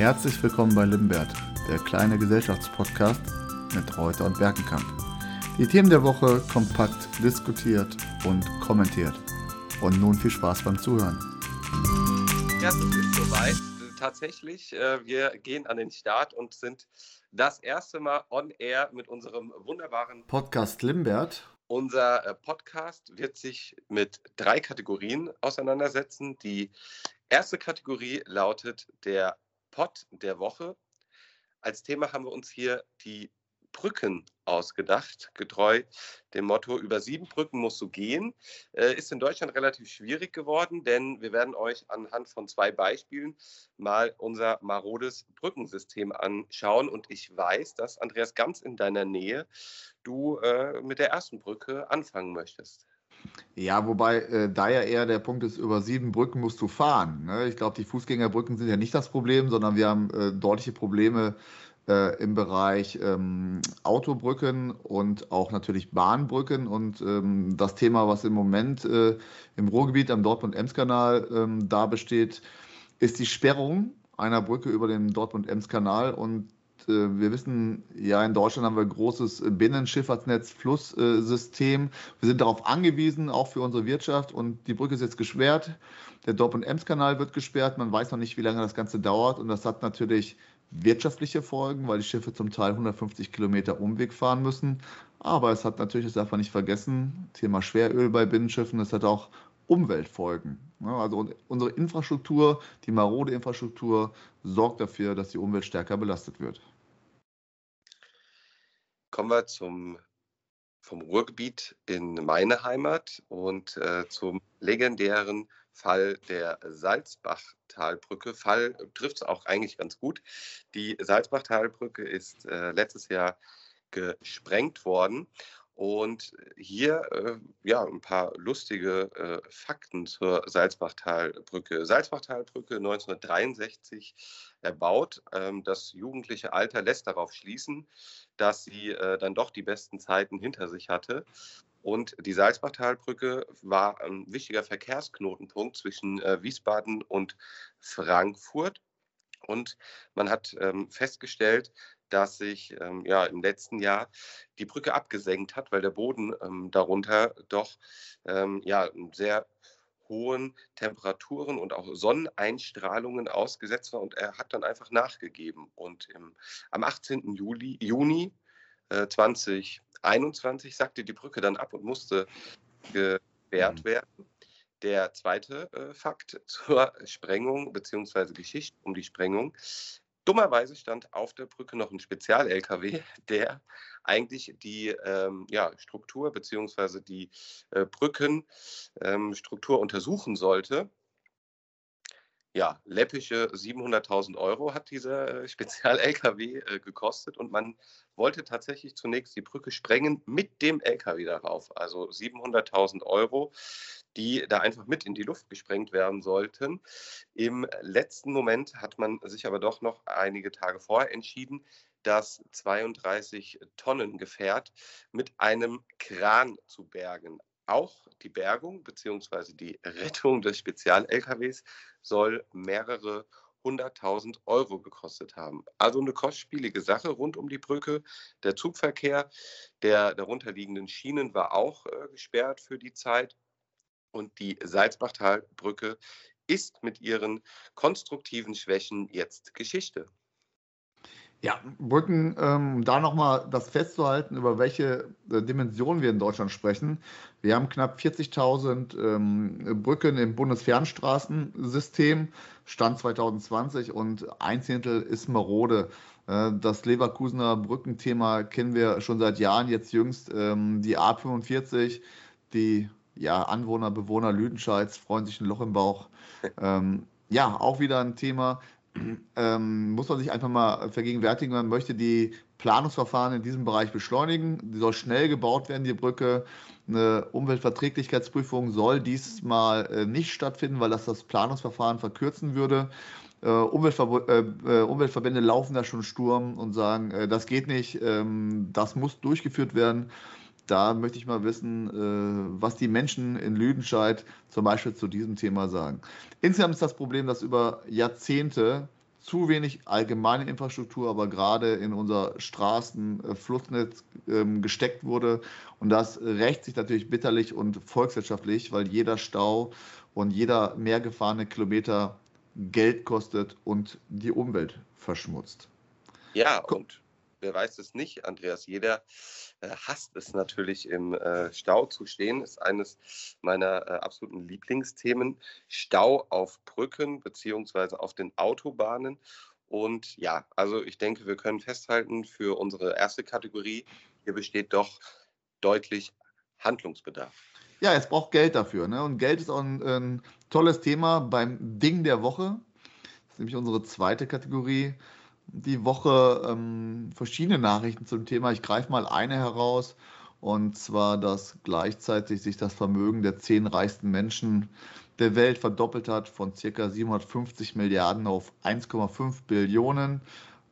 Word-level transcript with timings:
Herzlich 0.00 0.42
willkommen 0.42 0.74
bei 0.74 0.86
Limbert, 0.86 1.30
der 1.68 1.78
kleine 1.78 2.16
Gesellschaftspodcast 2.16 3.20
mit 3.74 3.98
Reuter 3.98 4.24
und 4.24 4.38
Berkenkamp. 4.38 4.82
Die 5.58 5.66
Themen 5.66 5.90
der 5.90 6.02
Woche 6.02 6.40
kompakt 6.50 7.06
diskutiert 7.22 7.98
und 8.24 8.46
kommentiert. 8.62 9.12
Und 9.82 10.00
nun 10.00 10.14
viel 10.14 10.30
Spaß 10.30 10.64
beim 10.64 10.78
Zuhören. 10.78 11.18
Ja, 12.62 12.70
es 12.70 12.76
ist 12.76 13.14
soweit. 13.14 13.56
Tatsächlich, 13.98 14.72
äh, 14.72 15.04
wir 15.04 15.36
gehen 15.36 15.66
an 15.66 15.76
den 15.76 15.90
Start 15.90 16.32
und 16.32 16.54
sind 16.54 16.88
das 17.30 17.58
erste 17.58 18.00
Mal 18.00 18.24
on 18.30 18.52
air 18.58 18.88
mit 18.94 19.06
unserem 19.06 19.52
wunderbaren 19.58 20.26
Podcast 20.26 20.80
Limbert. 20.80 21.46
Unser 21.66 22.26
äh, 22.26 22.34
Podcast 22.34 23.18
wird 23.18 23.36
sich 23.36 23.76
mit 23.88 24.18
drei 24.36 24.60
Kategorien 24.60 25.30
auseinandersetzen. 25.42 26.38
Die 26.38 26.70
erste 27.28 27.58
Kategorie 27.58 28.22
lautet 28.24 28.88
der 29.04 29.36
Pod 29.70 30.06
der 30.10 30.38
Woche. 30.38 30.76
Als 31.60 31.82
Thema 31.82 32.12
haben 32.12 32.24
wir 32.24 32.32
uns 32.32 32.50
hier 32.50 32.84
die 33.04 33.30
Brücken 33.72 34.26
ausgedacht, 34.44 35.30
getreu 35.34 35.82
dem 36.34 36.46
Motto, 36.46 36.78
über 36.78 37.00
sieben 37.00 37.26
Brücken 37.26 37.60
musst 37.60 37.80
du 37.80 37.88
gehen. 37.88 38.34
Äh, 38.72 38.94
ist 38.94 39.12
in 39.12 39.20
Deutschland 39.20 39.54
relativ 39.54 39.88
schwierig 39.88 40.32
geworden, 40.32 40.84
denn 40.84 41.20
wir 41.20 41.32
werden 41.32 41.54
euch 41.54 41.84
anhand 41.88 42.28
von 42.28 42.48
zwei 42.48 42.72
Beispielen 42.72 43.36
mal 43.76 44.14
unser 44.18 44.58
marodes 44.60 45.26
Brückensystem 45.36 46.12
anschauen. 46.12 46.88
Und 46.88 47.06
ich 47.10 47.36
weiß, 47.36 47.74
dass 47.74 47.98
Andreas 47.98 48.34
ganz 48.34 48.60
in 48.60 48.76
deiner 48.76 49.04
Nähe 49.04 49.46
du 50.02 50.38
äh, 50.38 50.80
mit 50.82 50.98
der 50.98 51.10
ersten 51.10 51.40
Brücke 51.40 51.90
anfangen 51.90 52.32
möchtest. 52.32 52.86
Ja, 53.56 53.86
wobei 53.86 54.20
äh, 54.20 54.52
da 54.52 54.68
ja 54.68 54.80
eher 54.82 55.06
der 55.06 55.18
Punkt 55.18 55.44
ist, 55.44 55.58
über 55.58 55.82
sieben 55.82 56.12
Brücken 56.12 56.40
musst 56.40 56.60
du 56.60 56.68
fahren. 56.68 57.24
Ne? 57.26 57.48
Ich 57.48 57.56
glaube, 57.56 57.76
die 57.76 57.84
Fußgängerbrücken 57.84 58.56
sind 58.56 58.68
ja 58.68 58.76
nicht 58.76 58.94
das 58.94 59.10
Problem, 59.10 59.50
sondern 59.50 59.76
wir 59.76 59.88
haben 59.88 60.08
äh, 60.10 60.32
deutliche 60.32 60.72
Probleme 60.72 61.34
äh, 61.88 62.16
im 62.22 62.34
Bereich 62.34 62.98
ähm, 63.02 63.60
Autobrücken 63.82 64.70
und 64.70 65.32
auch 65.32 65.50
natürlich 65.50 65.90
Bahnbrücken. 65.90 66.66
Und 66.68 67.00
ähm, 67.00 67.56
das 67.56 67.74
Thema, 67.74 68.06
was 68.06 68.24
im 68.24 68.32
Moment 68.32 68.84
äh, 68.84 69.18
im 69.56 69.68
Ruhrgebiet 69.68 70.10
am 70.10 70.22
Dortmund-Ems-Kanal 70.22 71.28
ähm, 71.34 71.68
da 71.68 71.86
besteht, 71.86 72.42
ist 72.98 73.18
die 73.18 73.26
Sperrung 73.26 73.92
einer 74.16 74.40
Brücke 74.40 74.68
über 74.70 74.86
den 74.86 75.12
Dortmund-Ems-Kanal. 75.12 76.14
Und 76.14 76.48
wir 76.86 77.32
wissen, 77.32 77.82
ja, 77.94 78.24
in 78.24 78.34
Deutschland 78.34 78.66
haben 78.66 78.76
wir 78.76 78.82
ein 78.82 78.88
großes 78.88 79.42
Binnenschifffahrtsnetz, 79.46 80.50
Flusssystem. 80.50 81.90
Wir 82.20 82.26
sind 82.28 82.40
darauf 82.40 82.66
angewiesen, 82.66 83.30
auch 83.30 83.48
für 83.48 83.60
unsere 83.60 83.86
Wirtschaft. 83.86 84.32
Und 84.32 84.66
die 84.66 84.74
Brücke 84.74 84.94
ist 84.94 85.00
jetzt 85.00 85.18
gesperrt. 85.18 85.76
Der 86.26 86.34
Dortmund-Ems-Kanal 86.34 87.18
wird 87.18 87.32
gesperrt. 87.32 87.78
Man 87.78 87.92
weiß 87.92 88.10
noch 88.10 88.18
nicht, 88.18 88.36
wie 88.36 88.42
lange 88.42 88.60
das 88.60 88.74
Ganze 88.74 89.00
dauert. 89.00 89.38
Und 89.38 89.48
das 89.48 89.64
hat 89.64 89.82
natürlich 89.82 90.36
wirtschaftliche 90.70 91.42
Folgen, 91.42 91.88
weil 91.88 91.98
die 91.98 92.04
Schiffe 92.04 92.32
zum 92.32 92.50
Teil 92.50 92.72
150 92.72 93.32
Kilometer 93.32 93.80
Umweg 93.80 94.12
fahren 94.12 94.42
müssen. 94.42 94.78
Aber 95.18 95.50
es 95.50 95.64
hat 95.64 95.78
natürlich, 95.78 96.06
das 96.06 96.14
darf 96.14 96.30
man 96.30 96.40
nicht 96.40 96.50
vergessen, 96.50 97.28
Thema 97.34 97.60
Schweröl 97.60 98.08
bei 98.08 98.24
Binnenschiffen, 98.24 98.80
es 98.80 98.92
hat 98.92 99.04
auch 99.04 99.28
Umweltfolgen. 99.66 100.58
Also 100.82 101.28
unsere 101.46 101.70
Infrastruktur, 101.72 102.60
die 102.86 102.90
marode 102.90 103.32
Infrastruktur, 103.32 104.12
sorgt 104.42 104.80
dafür, 104.80 105.14
dass 105.14 105.28
die 105.28 105.38
Umwelt 105.38 105.64
stärker 105.64 105.96
belastet 105.96 106.40
wird. 106.40 106.60
Kommen 109.10 109.30
wir 109.30 109.46
zum, 109.46 109.98
vom 110.80 111.00
Ruhrgebiet 111.00 111.76
in 111.86 112.14
meine 112.14 112.62
Heimat 112.62 113.22
und 113.28 113.76
äh, 113.76 114.08
zum 114.08 114.40
legendären 114.60 115.48
Fall 115.72 116.18
der 116.28 116.58
Salzbachtalbrücke. 116.62 118.34
Fall 118.34 118.76
trifft 118.94 119.16
es 119.16 119.22
auch 119.22 119.46
eigentlich 119.46 119.78
ganz 119.78 119.98
gut. 119.98 120.22
Die 120.74 120.96
Salzbachtalbrücke 121.00 122.02
ist 122.02 122.46
äh, 122.46 122.72
letztes 122.72 123.08
Jahr 123.08 123.38
gesprengt 123.90 124.84
worden 124.84 125.26
und 125.80 126.34
hier 126.58 127.10
äh, 127.10 127.38
ja, 127.62 127.82
ein 127.82 128.02
paar 128.02 128.36
lustige 128.36 129.10
äh, 129.14 129.40
Fakten 129.48 130.04
zur 130.04 130.42
Salzbachtalbrücke. 130.44 131.86
Salzbachtalbrücke 131.86 132.76
1963 132.76 134.14
erbaut. 134.60 135.22
Ähm, 135.32 135.64
das 135.64 135.94
jugendliche 135.94 136.52
Alter 136.52 136.82
lässt 136.82 137.06
darauf 137.06 137.32
schließen, 137.32 137.86
dass 138.36 138.64
sie 138.64 138.90
äh, 138.90 139.16
dann 139.16 139.34
doch 139.34 139.48
die 139.50 139.62
besten 139.62 139.98
Zeiten 140.00 140.38
hinter 140.38 140.68
sich 140.68 140.90
hatte. 140.90 141.24
Und 141.80 142.14
die 142.20 142.34
Salzbachtalbrücke 142.34 143.46
war 143.62 144.02
ein 144.02 144.30
wichtiger 144.30 144.62
Verkehrsknotenpunkt 144.62 145.78
zwischen 145.78 146.20
äh, 146.20 146.42
Wiesbaden 146.42 147.00
und 147.00 147.38
Frankfurt. 147.78 148.82
Und 149.46 149.78
man 150.14 150.28
hat 150.28 150.54
ähm, 150.60 150.90
festgestellt, 150.90 151.72
dass 152.10 152.38
sich 152.38 152.76
ähm, 152.80 153.04
ja, 153.06 153.24
im 153.24 153.42
letzten 153.42 153.78
Jahr 153.78 154.10
die 154.58 154.66
Brücke 154.66 154.94
abgesenkt 154.94 155.56
hat, 155.56 155.72
weil 155.72 155.80
der 155.80 155.90
Boden 155.90 156.34
ähm, 156.42 156.70
darunter 156.70 157.34
doch 157.48 157.78
ähm, 158.26 158.60
ja, 158.64 158.90
sehr 159.12 159.46
hohen 160.10 160.54
Temperaturen 160.74 161.58
und 161.58 161.72
auch 161.72 161.88
Sonneneinstrahlungen 161.94 163.28
ausgesetzt 163.28 163.92
war 163.92 164.02
und 164.02 164.14
er 164.14 164.36
hat 164.36 164.52
dann 164.52 164.64
einfach 164.64 164.90
nachgegeben. 164.90 165.70
Und 165.76 166.08
im, 166.10 166.34
am 166.70 166.84
18. 166.84 167.34
Juli, 167.34 167.78
Juni 167.80 168.32
äh, 168.90 169.06
2021 169.06 170.76
sagte 170.76 171.04
die 171.04 171.12
Brücke 171.12 171.40
dann 171.40 171.56
ab 171.56 171.72
und 171.72 171.84
musste 171.84 172.26
gewährt 172.92 173.78
mhm. 173.78 173.84
werden. 173.84 174.26
Der 174.82 175.12
zweite 175.12 175.70
äh, 175.72 175.94
Fakt 175.94 176.40
zur 176.46 176.92
Sprengung 177.04 177.72
bzw. 177.72 178.32
Geschichte 178.32 178.76
um 178.82 178.94
die 178.94 179.04
Sprengung 179.04 179.54
Dummerweise 180.30 180.76
stand 180.76 181.12
auf 181.12 181.34
der 181.34 181.46
Brücke 181.46 181.76
noch 181.76 181.90
ein 181.90 181.98
Spezial-LKW, 181.98 183.00
der 183.28 183.60
eigentlich 184.04 184.54
die 184.62 184.90
ähm, 185.04 185.44
ja, 185.50 185.72
Struktur 185.76 186.30
bzw. 186.30 187.00
die 187.00 187.32
äh, 187.72 187.84
Brückenstruktur 187.84 189.76
ähm, 189.76 189.82
untersuchen 189.82 190.36
sollte. 190.36 190.88
Ja, 192.52 192.80
läppische 192.84 193.48
700.000 193.52 194.36
Euro 194.36 194.74
hat 194.74 194.90
dieser 194.90 195.42
äh, 195.42 195.48
Spezial-LKW 195.48 196.56
äh, 196.56 196.80
gekostet 196.80 197.38
und 197.38 197.52
man 197.52 197.76
wollte 198.16 198.42
tatsächlich 198.42 198.96
zunächst 198.96 199.36
die 199.36 199.40
Brücke 199.40 199.70
sprengen 199.70 200.20
mit 200.26 200.60
dem 200.60 200.80
LKW 200.80 201.24
darauf. 201.24 201.76
Also 201.76 202.08
700.000 202.08 203.04
Euro 203.04 203.52
die 204.16 204.44
da 204.48 204.58
einfach 204.58 204.86
mit 204.86 205.04
in 205.04 205.14
die 205.14 205.22
Luft 205.22 205.48
gesprengt 205.48 205.92
werden 205.92 206.22
sollten. 206.22 206.80
Im 207.34 207.66
letzten 207.80 208.32
Moment 208.32 208.74
hat 208.74 208.98
man 208.98 209.20
sich 209.24 209.46
aber 209.46 209.58
doch 209.58 209.82
noch 209.82 210.04
einige 210.06 210.50
Tage 210.50 210.80
vorher 210.80 211.12
entschieden, 211.12 211.64
das 212.02 212.42
32 212.52 213.60
Tonnen 213.76 214.18
Gefährt 214.18 214.72
mit 215.12 215.32
einem 215.38 215.84
Kran 215.98 216.56
zu 216.66 216.84
bergen. 216.84 217.38
Auch 217.70 218.04
die 218.22 218.28
Bergung 218.28 218.82
bzw. 218.82 219.52
die 219.52 219.78
Rettung 219.84 220.42
des 220.42 220.58
Spezial-LKWs 220.58 221.62
soll 222.02 222.44
mehrere 222.52 223.26
100.000 223.64 224.38
Euro 224.46 224.80
gekostet 224.80 225.36
haben. 225.36 225.64
Also 225.78 226.00
eine 226.00 226.12
kostspielige 226.12 226.80
Sache 226.80 227.10
rund 227.10 227.36
um 227.36 227.48
die 227.48 227.58
Brücke. 227.58 228.02
Der 228.42 228.56
Zugverkehr 228.56 229.30
der 229.82 230.16
darunterliegenden 230.16 230.88
Schienen 230.88 231.32
war 231.32 231.54
auch 231.54 231.86
äh, 231.86 232.08
gesperrt 232.10 232.60
für 232.60 232.78
die 232.78 232.92
Zeit. 232.92 233.36
Und 234.10 234.40
die 234.40 234.58
Salzbachtalbrücke 234.60 235.96
ist 236.48 236.82
mit 236.82 237.00
ihren 237.00 237.40
konstruktiven 237.74 238.56
Schwächen 238.56 239.08
jetzt 239.12 239.54
Geschichte. 239.54 240.10
Ja, 241.42 241.58
Brücken, 241.78 242.36
ähm, 242.38 242.84
da 242.84 243.00
nochmal 243.00 243.46
das 243.50 243.70
festzuhalten, 243.70 244.36
über 244.36 244.58
welche 244.58 245.08
äh, 245.32 245.40
Dimensionen 245.40 246.02
wir 246.02 246.10
in 246.10 246.18
Deutschland 246.18 246.50
sprechen. 246.50 246.98
Wir 247.40 247.54
haben 247.54 247.70
knapp 247.70 247.98
40.000 247.98 248.98
ähm, 248.98 249.82
Brücken 249.82 250.18
im 250.18 250.34
Bundesfernstraßensystem, 250.34 252.28
Stand 252.66 252.98
2020 252.98 253.90
und 253.92 254.26
ein 254.38 254.60
Zehntel 254.60 255.00
ist 255.00 255.30
marode. 255.30 255.88
Äh, 256.26 256.52
das 256.60 256.84
Leverkusener 256.84 257.56
Brückenthema 257.56 258.42
kennen 258.42 258.74
wir 258.74 259.00
schon 259.00 259.18
seit 259.18 259.38
Jahren, 259.38 259.68
jetzt 259.68 259.94
jüngst 259.94 260.30
ähm, 260.34 260.82
die 260.82 260.98
A45, 260.98 262.02
die 262.52 262.90
ja, 263.14 263.44
Anwohner, 263.44 263.90
Bewohner 263.90 264.32
Lüdenscheids 264.32 264.98
freuen 264.98 265.24
sich 265.24 265.40
ein 265.40 265.46
Loch 265.46 265.62
im 265.62 265.72
Bauch. 265.72 266.08
ja, 267.28 267.56
auch 267.60 267.80
wieder 267.80 268.00
ein 268.00 268.16
Thema. 268.16 268.60
Ähm, 269.36 269.92
muss 269.92 270.08
man 270.08 270.18
sich 270.18 270.32
einfach 270.32 270.48
mal 270.48 270.90
vergegenwärtigen, 270.90 271.54
man 271.54 271.68
möchte 271.68 271.94
die 271.94 272.32
Planungsverfahren 272.58 273.34
in 273.34 273.42
diesem 273.42 273.64
Bereich 273.64 273.92
beschleunigen. 273.92 274.58
Die 274.72 274.78
soll 274.78 274.92
schnell 274.92 275.28
gebaut 275.28 275.68
werden, 275.68 275.84
die 275.84 275.94
Brücke. 275.94 276.44
Eine 276.88 277.26
Umweltverträglichkeitsprüfung 277.32 278.72
soll 278.72 279.00
diesmal 279.00 279.86
äh, 279.86 280.06
nicht 280.06 280.32
stattfinden, 280.32 280.80
weil 280.80 280.90
das 280.90 281.04
das 281.04 281.22
Planungsverfahren 281.22 281.98
verkürzen 281.98 282.54
würde. 282.54 282.90
Äh, 283.42 283.50
Umweltver 283.50 284.28
äh, 284.28 284.44
äh, 284.66 284.82
Umweltverbände 284.82 285.40
laufen 285.40 285.74
da 285.74 285.84
schon 285.84 286.02
Sturm 286.02 286.58
und 286.58 286.72
sagen, 286.72 287.12
äh, 287.12 287.28
das 287.28 287.46
geht 287.46 287.68
nicht, 287.68 288.02
ähm, 288.02 288.68
das 288.72 288.96
muss 288.96 289.20
durchgeführt 289.20 289.74
werden 289.74 290.10
da 290.70 290.94
möchte 290.94 291.18
ich 291.18 291.26
mal 291.26 291.44
wissen, 291.44 291.88
äh, 291.88 292.60
was 292.60 292.76
die 292.76 292.88
Menschen 292.88 293.36
in 293.36 293.56
Lüdenscheid 293.56 294.24
zum 294.48 294.64
Beispiel 294.64 294.94
zu 294.94 295.08
diesem 295.08 295.36
Thema 295.36 295.68
sagen. 295.68 296.00
Insgesamt 296.40 296.74
ist 296.74 296.82
das 296.82 296.94
Problem, 296.94 297.26
dass 297.26 297.42
über 297.42 297.82
Jahrzehnte 297.88 298.88
zu 299.20 299.48
wenig 299.48 299.80
allgemeine 299.84 300.48
Infrastruktur, 300.48 301.10
aber 301.10 301.28
gerade 301.28 301.74
in 301.74 301.92
unser 301.92 302.34
Straßenflussnetz 302.38 304.04
äh, 304.26 304.40
ähm, 304.40 304.62
gesteckt 304.62 305.04
wurde. 305.04 305.40
Und 305.78 305.90
das 305.90 306.20
rächt 306.22 306.64
sich 306.64 306.76
natürlich 306.76 307.10
bitterlich 307.10 307.52
und 307.52 307.80
volkswirtschaftlich, 307.84 308.72
weil 308.72 308.88
jeder 308.88 309.18
Stau 309.18 309.72
und 310.14 310.30
jeder 310.30 310.74
mehr 310.76 311.00
gefahrene 311.00 311.46
Kilometer 311.46 312.18
Geld 312.56 313.04
kostet 313.04 313.56
und 313.64 313.98
die 314.08 314.32
Umwelt 314.32 314.80
verschmutzt. 314.96 315.68
Ja, 316.34 316.58
und 316.58 317.00
wer 317.40 317.54
weiß 317.54 317.78
es 317.78 317.94
nicht, 317.94 318.24
Andreas, 318.24 318.66
jeder 318.66 319.02
hasst 319.68 320.16
es 320.16 320.32
natürlich 320.32 320.88
im 320.88 321.14
äh, 321.14 321.52
Stau 321.52 321.86
zu 321.86 322.06
stehen, 322.06 322.42
ist 322.42 322.60
eines 322.62 322.98
meiner 323.42 323.86
äh, 323.86 323.92
absoluten 324.00 324.48
Lieblingsthemen. 324.48 325.36
Stau 325.68 326.26
auf 326.30 326.58
Brücken 326.64 327.20
beziehungsweise 327.20 328.00
auf 328.00 328.14
den 328.14 328.32
Autobahnen. 328.36 329.18
Und 329.68 330.16
ja, 330.16 330.44
also 330.56 330.82
ich 330.82 330.98
denke, 330.98 331.26
wir 331.26 331.36
können 331.36 331.60
festhalten, 331.60 332.24
für 332.24 332.58
unsere 332.58 332.96
erste 332.96 333.22
Kategorie, 333.22 333.84
hier 334.24 334.32
besteht 334.32 334.72
doch 334.72 334.98
deutlich 335.60 336.12
Handlungsbedarf. 336.58 337.34
Ja, 337.80 337.94
es 337.94 338.08
braucht 338.08 338.32
Geld 338.32 338.54
dafür. 338.54 338.88
Ne? 338.88 339.02
Und 339.02 339.18
Geld 339.18 339.40
ist 339.40 339.48
auch 339.48 339.60
ein, 339.60 339.82
ein 339.82 340.22
tolles 340.50 340.80
Thema 340.80 341.20
beim 341.20 341.58
Ding 341.78 342.04
der 342.04 342.22
Woche. 342.22 342.60
Das 342.82 343.34
ist 343.34 343.38
nämlich 343.38 343.56
unsere 343.56 343.82
zweite 343.82 344.26
Kategorie 344.26 344.94
die 345.52 345.84
Woche 345.84 346.42
ähm, 346.48 347.10
verschiedene 347.14 347.58
Nachrichten 347.58 348.06
zum 348.06 348.26
Thema. 348.26 348.52
Ich 348.52 348.62
greife 348.62 348.90
mal 348.90 349.06
eine 349.06 349.36
heraus, 349.36 349.96
und 350.40 350.76
zwar, 350.76 351.18
dass 351.18 351.56
gleichzeitig 351.64 352.40
sich 352.40 352.56
das 352.56 352.72
Vermögen 352.72 353.22
der 353.22 353.38
zehn 353.38 353.66
reichsten 353.66 354.10
Menschen 354.10 354.70
der 355.18 355.34
Welt 355.34 355.58
verdoppelt 355.58 356.08
hat 356.08 356.28
von 356.28 356.52
ca. 356.54 356.88
750 356.88 357.76
Milliarden 357.76 358.26
auf 358.26 358.52
1,5 358.64 359.42
Billionen. 359.46 360.22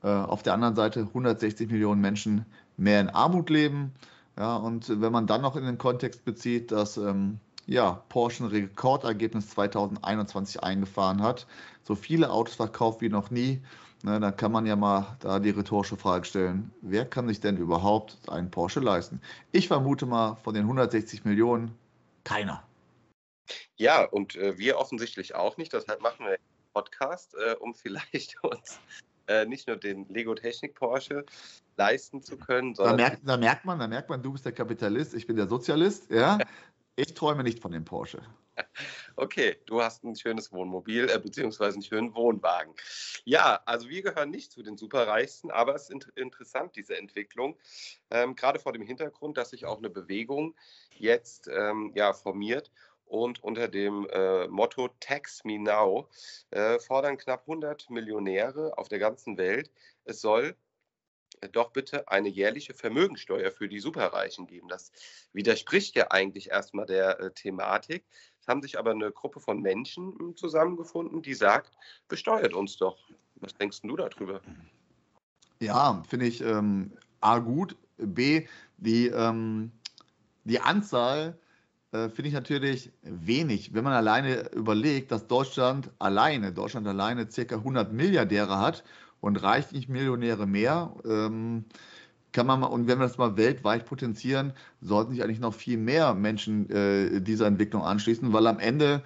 Äh, 0.03 0.09
auf 0.09 0.43
der 0.43 0.55
anderen 0.55 0.77
Seite 0.77 1.01
160 1.01 1.71
Millionen 1.71 2.01
Menschen 2.01 2.47
mehr 2.77 3.01
in 3.01 3.11
Armut 3.11 3.51
leben. 3.51 3.93
Ja, 4.39 4.57
und 4.57 5.01
wenn 5.01 5.13
man 5.13 5.27
dann 5.27 5.43
noch 5.43 5.57
in 5.57 5.65
den 5.65 5.79
Kontext 5.79 6.25
bezieht, 6.25 6.71
dass 6.71 6.97
ähm, 6.97 7.41
ja, 7.67 8.03
Porsche 8.09 8.45
ein 8.45 8.51
Rekordergebnis 8.51 9.51
2021 9.51 10.63
eingefahren 10.63 11.23
hat, 11.23 11.47
so 11.83 11.95
viele 11.95 12.31
Autos 12.31 12.55
verkauft 12.55 13.03
wie 13.03 13.09
noch 13.09 13.31
nie, 13.31 13.61
Ne, 14.03 14.21
dann 14.21 14.37
kann 14.37 14.53
man 14.53 14.65
ja 14.65 14.77
mal 14.77 15.17
da 15.19 15.41
die 15.41 15.51
rhetorische 15.51 15.97
Frage 15.97 16.25
stellen, 16.25 16.71
wer 16.83 17.05
kann 17.05 17.27
sich 17.27 17.41
denn 17.41 17.57
überhaupt 17.57 18.17
einen 18.29 18.51
Porsche 18.51 18.79
leisten? 18.79 19.21
Ich 19.51 19.67
vermute 19.67 20.07
mal 20.07 20.37
von 20.37 20.55
den 20.55 20.65
160 20.65 21.25
Millionen 21.25 21.77
keiner. 22.23 22.63
Ja, 23.77 24.05
und 24.05 24.37
äh, 24.37 24.57
wir 24.59 24.79
offensichtlich 24.79 25.35
auch 25.35 25.57
nicht. 25.57 25.73
Deshalb 25.73 26.01
machen 26.01 26.27
wir 26.27 26.33
einen 26.33 26.39
Podcast, 26.75 27.35
äh, 27.35 27.55
um 27.55 27.75
vielleicht 27.75 28.43
uns 28.45 28.79
äh, 29.27 29.47
nicht 29.47 29.67
nur 29.67 29.77
den 29.77 30.07
Lego 30.09 30.35
Technik 30.35 30.75
Porsche 30.75 31.25
leisten 31.77 32.23
zu 32.23 32.37
können. 32.37 32.75
Da 32.75 32.95
merkt, 32.95 33.21
da 33.25 33.37
merkt 33.37 33.65
man, 33.65 33.79
da 33.79 33.87
merkt 33.87 34.11
man, 34.11 34.23
du 34.23 34.33
bist 34.33 34.45
der 34.45 34.53
Kapitalist, 34.53 35.15
ich 35.15 35.27
bin 35.27 35.37
der 35.37 35.49
Sozialist. 35.49 36.11
Ja, 36.11 36.39
ich 36.97 37.15
träume 37.15 37.43
nicht 37.43 37.61
von 37.61 37.73
dem 37.73 37.85
Porsche. 37.85 38.23
Okay, 39.21 39.57
du 39.67 39.83
hast 39.83 40.05
ein 40.05 40.15
schönes 40.15 40.53
Wohnmobil, 40.53 41.11
äh, 41.11 41.19
beziehungsweise 41.19 41.75
einen 41.75 41.83
schönen 41.83 42.15
Wohnwagen. 42.15 42.73
Ja, 43.25 43.61
also 43.67 43.89
wir 43.89 44.01
gehören 44.03 44.31
nicht 44.31 44.53
zu 44.53 44.63
den 44.63 44.77
Superreichsten, 44.77 45.51
aber 45.51 45.75
es 45.75 45.91
ist 45.91 45.91
in 45.91 46.05
interessant, 46.15 46.77
diese 46.77 46.97
Entwicklung. 46.97 47.59
Ähm, 48.13 48.37
gerade 48.37 48.61
vor 48.61 48.73
dem 48.73 48.83
Hintergrund, 48.83 49.37
dass 49.37 49.51
sich 49.51 49.67
auch 49.67 49.79
eine 49.79 49.91
Bewegung 49.91 50.55
jetzt 50.99 51.49
ähm, 51.49 51.91
ja, 51.97 52.13
formiert 52.13 52.71
und 53.07 53.43
unter 53.43 53.67
dem 53.67 54.07
äh, 54.13 54.47
Motto 54.47 54.87
Tax 55.01 55.43
Me 55.43 55.59
Now 55.59 56.09
äh, 56.51 56.79
fordern 56.79 57.19
knapp 57.19 57.41
100 57.41 57.91
Millionäre 57.91 58.79
auf 58.79 58.87
der 58.87 59.01
ganzen 59.01 59.37
Welt, 59.37 59.73
es 60.05 60.21
soll 60.21 60.55
doch 61.53 61.71
bitte 61.71 62.09
eine 62.09 62.29
jährliche 62.29 62.75
Vermögensteuer 62.75 63.51
für 63.51 63.69
die 63.69 63.81
Superreichen 63.81 64.47
geben. 64.47 64.69
Das 64.69 64.93
widerspricht 65.33 65.95
ja 65.95 66.11
eigentlich 66.11 66.51
erstmal 66.51 66.87
der 66.87 67.21
äh, 67.21 67.31
Thematik. 67.33 68.05
Es 68.41 68.49
haben 68.49 68.63
sich 68.63 68.79
aber 68.79 68.91
eine 68.93 69.13
Gruppe 69.13 69.41
von 69.41 69.61
Menschen 69.61 70.19
hm, 70.19 70.37
zusammengefunden, 70.37 71.23
die 71.23 71.35
sagt, 71.35 71.77
besteuert 72.09 72.55
uns 72.55 72.77
doch. 72.77 72.99
Was 73.37 73.55
denkst 73.55 73.83
du 73.83 73.97
darüber? 73.97 74.41
Ja, 75.61 76.03
finde 76.09 76.27
ich 76.27 76.41
ähm, 76.41 76.93
A 77.21 77.39
gut, 77.39 77.77
B, 77.97 78.47
die, 78.77 79.09
ähm, 79.09 79.73
die 80.45 80.61
Anzahl 80.61 81.39
äh, 81.93 82.09
finde 82.09 82.29
ich 82.29 82.35
natürlich 82.35 82.93
wenig. 83.03 83.75
Wenn 83.75 83.85
man 83.85 83.93
alleine 83.93 84.51
überlegt, 84.53 85.11
dass 85.11 85.27
Deutschland 85.27 85.91
alleine, 85.99 86.53
Deutschland 86.53 86.87
alleine 86.87 87.31
circa 87.31 87.57
100 87.57 87.93
Milliardäre 87.93 88.59
hat 88.59 88.85
und 89.21 89.43
reicht 89.43 89.73
nicht 89.73 89.89
Millionäre 89.89 90.47
mehr. 90.47 90.93
Ähm, 91.05 91.65
kann 92.33 92.47
man 92.47 92.61
mal, 92.61 92.67
und 92.67 92.87
wenn 92.87 92.99
wir 92.99 93.07
das 93.07 93.19
mal 93.19 93.37
weltweit 93.37 93.87
potenzieren, 93.87 94.53
sollten 94.81 95.13
sich 95.13 95.23
eigentlich 95.23 95.41
noch 95.41 95.55
viel 95.55 95.79
mehr 95.79 96.15
Menschen 96.15 96.69
äh, 96.71 97.21
dieser 97.21 97.47
Entwicklung 97.47 97.83
anschließen, 97.83 98.33
weil 98.33 98.47
am 98.47 98.59
Ende 98.59 99.03